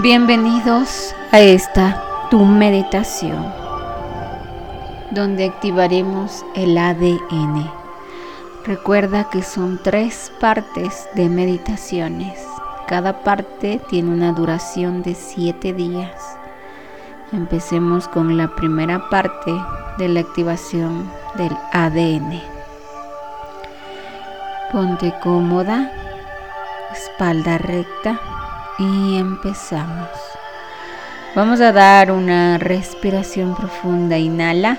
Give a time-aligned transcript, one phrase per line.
[0.00, 3.52] Bienvenidos a esta tu meditación,
[5.10, 7.68] donde activaremos el ADN.
[8.64, 12.38] Recuerda que son tres partes de meditaciones.
[12.86, 16.38] Cada parte tiene una duración de siete días.
[17.32, 19.52] Empecemos con la primera parte
[19.98, 22.40] de la activación del ADN.
[24.70, 25.90] Ponte cómoda,
[26.92, 28.37] espalda recta
[28.78, 30.08] y empezamos.
[31.34, 34.16] Vamos a dar una respiración profunda.
[34.18, 34.78] Inhala.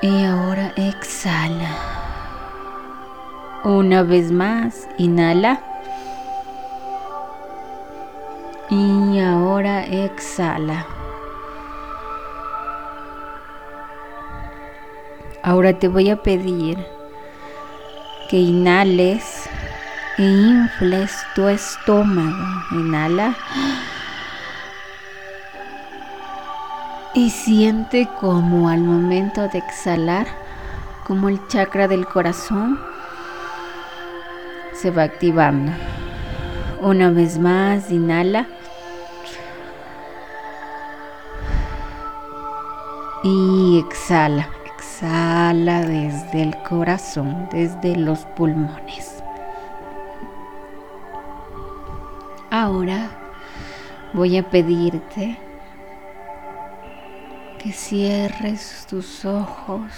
[0.00, 1.70] Y ahora exhala.
[3.64, 4.88] Una vez más.
[4.98, 5.60] Inhala.
[8.70, 10.86] Y ahora exhala.
[15.42, 16.78] Ahora te voy a pedir
[18.30, 19.48] que inhales
[20.18, 22.46] e infles tu estómago.
[22.72, 23.34] Inhala.
[27.14, 30.26] Y siente como al momento de exhalar,
[31.06, 32.78] como el chakra del corazón
[34.74, 35.72] se va activando.
[36.80, 38.46] Una vez más, inhala.
[43.22, 44.48] Y exhala.
[44.74, 49.21] Exhala desde el corazón, desde los pulmones.
[52.62, 53.10] Ahora
[54.12, 55.36] voy a pedirte
[57.58, 59.90] que cierres tus ojos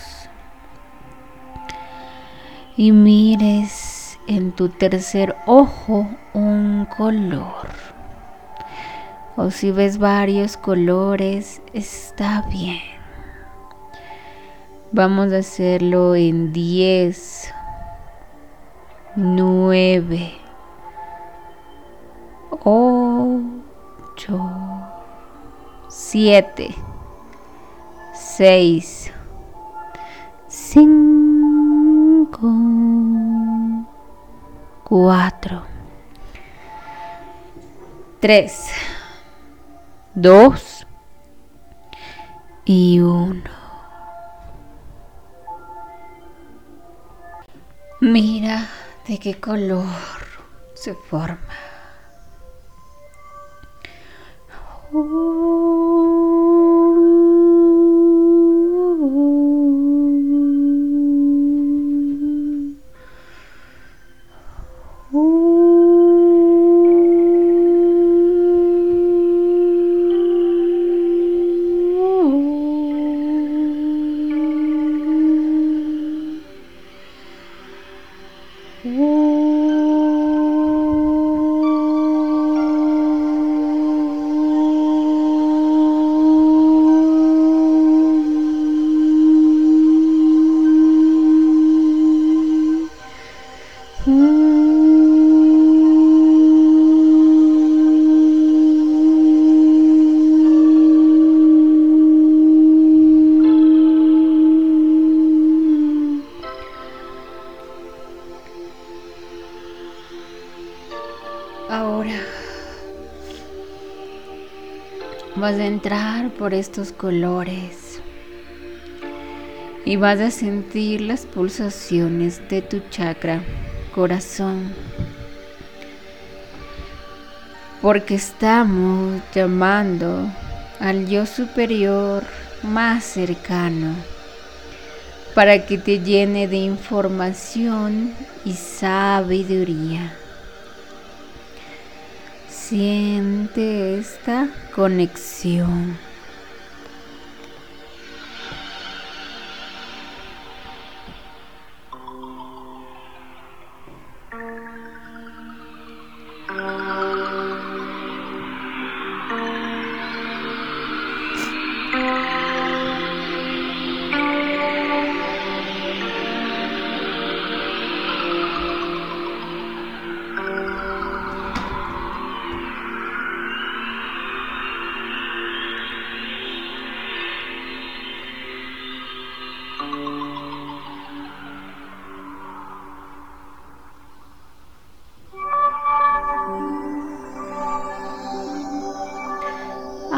[2.75, 7.69] y mires en tu tercer ojo un color.
[9.37, 12.81] O si ves varios colores, está bien.
[14.91, 17.53] Vamos a hacerlo en 10,
[19.17, 20.44] 9,
[22.65, 24.41] ocho,
[25.89, 26.75] siete,
[28.15, 29.13] seis,
[30.49, 30.81] cinco,
[34.83, 35.63] cuatro,
[38.21, 38.71] tres,
[40.15, 40.87] dos
[42.65, 43.65] y uno.
[48.01, 48.69] Mira
[49.07, 49.85] de qué color
[50.75, 51.39] se forma.
[54.95, 55.51] Ahora
[115.37, 118.01] vas a entrar por estos colores
[119.85, 123.43] y vas a sentir las pulsaciones de tu chakra
[123.95, 124.73] corazón.
[127.83, 130.31] Porque estamos llamando
[130.81, 132.25] al yo superior
[132.63, 133.95] más cercano
[135.35, 138.15] para que te llene de información
[138.45, 140.17] y sabiduría.
[142.69, 145.99] Siente esta conexión.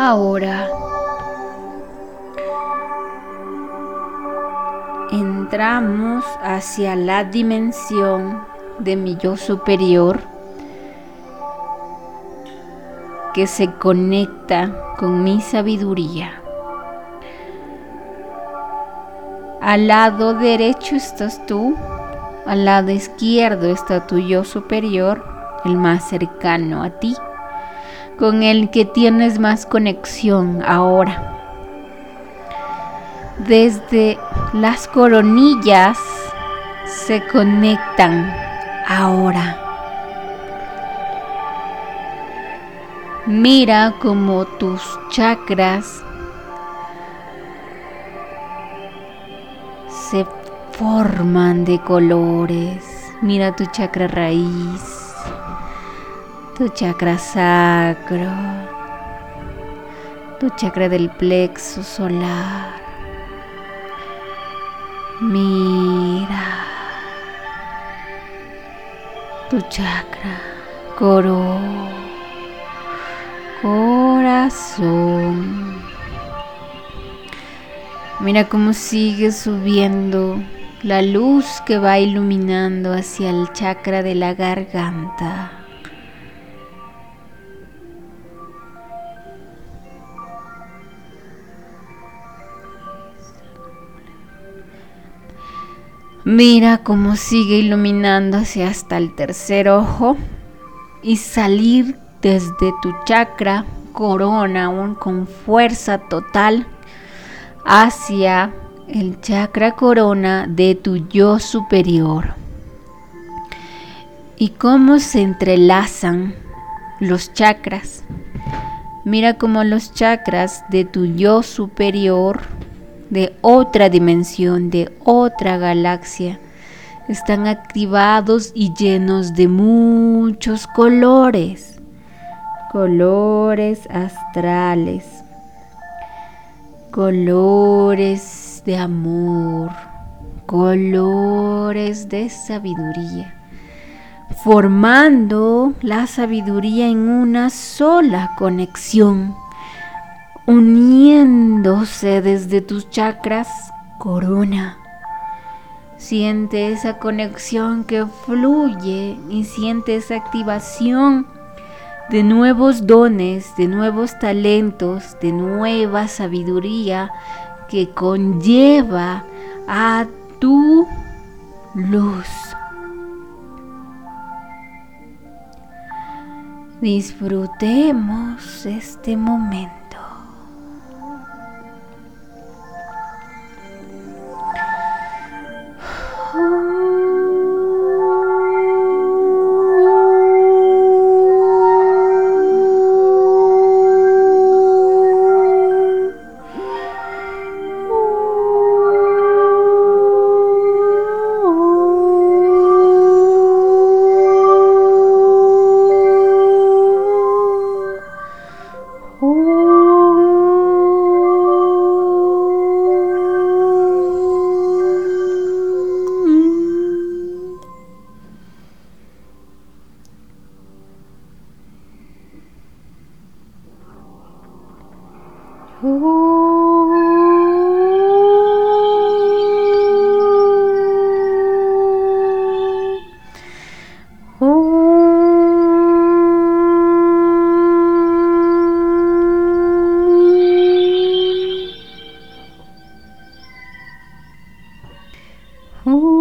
[0.09, 0.69] Ahora
[5.11, 8.47] entramos hacia la dimensión
[8.79, 10.21] de mi yo superior
[13.35, 16.41] que se conecta con mi sabiduría.
[19.61, 21.75] Al lado derecho estás tú,
[22.47, 25.25] al lado izquierdo está tu yo superior,
[25.65, 27.17] el más cercano a ti,
[28.19, 31.33] con el que tienes más conexión ahora.
[33.47, 34.19] Desde
[34.53, 35.99] las coronillas
[36.87, 38.33] se conectan
[38.89, 39.63] ahora.
[43.27, 46.03] Mira como tus chakras
[50.11, 50.25] se
[50.73, 52.85] forman de colores.
[53.21, 54.96] Mira tu chakra raíz,
[56.57, 58.33] tu chakra sacro,
[60.41, 62.81] tu chakra del plexo solar.
[65.21, 66.47] Mira
[69.51, 70.41] tu chakra
[70.99, 71.59] coro,
[73.61, 75.37] corazón.
[78.21, 80.43] Mira cómo sigue subiendo
[80.83, 85.66] la luz que va iluminando hacia el chakra de la garganta.
[96.29, 100.17] Mira cómo sigue iluminándose hasta el tercer ojo
[101.01, 106.67] y salir desde tu chakra corona aún con fuerza total
[107.65, 108.53] hacia
[108.89, 112.35] el chakra corona de tu yo superior.
[114.37, 116.35] Y cómo se entrelazan
[116.99, 118.03] los chakras.
[119.05, 122.41] Mira cómo los chakras de tu yo superior,
[123.11, 126.41] de otra dimensión, de otra galaxia,
[127.09, 131.81] están activados y llenos de muchos colores,
[132.73, 135.05] colores astrales.
[136.91, 139.71] Colores de amor,
[140.47, 143.35] colores de sabiduría,
[144.43, 149.35] formando la sabiduría en una sola conexión,
[150.47, 153.49] uniéndose desde tus chakras
[153.99, 154.79] corona.
[155.97, 161.27] Siente esa conexión que fluye y siente esa activación
[162.11, 167.11] de nuevos dones, de nuevos talentos, de nueva sabiduría
[167.69, 169.25] que conlleva
[169.67, 170.07] a
[170.39, 170.87] tu
[171.75, 172.29] luz.
[176.81, 179.76] Disfrutemos este momento.
[225.83, 226.01] 呼，
[234.39, 234.47] 呼，
[245.85, 246.16] 呼。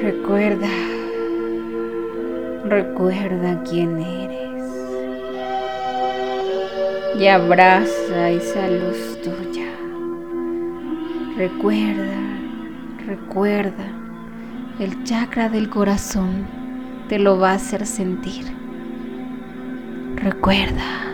[0.00, 0.68] Recuerda,
[2.64, 4.64] recuerda quién eres.
[7.18, 9.66] Y abraza esa luz tuya.
[11.36, 12.20] Recuerda,
[13.06, 13.86] recuerda,
[14.78, 16.46] el chakra del corazón
[17.08, 18.44] te lo va a hacer sentir.
[20.14, 21.07] Recuerda.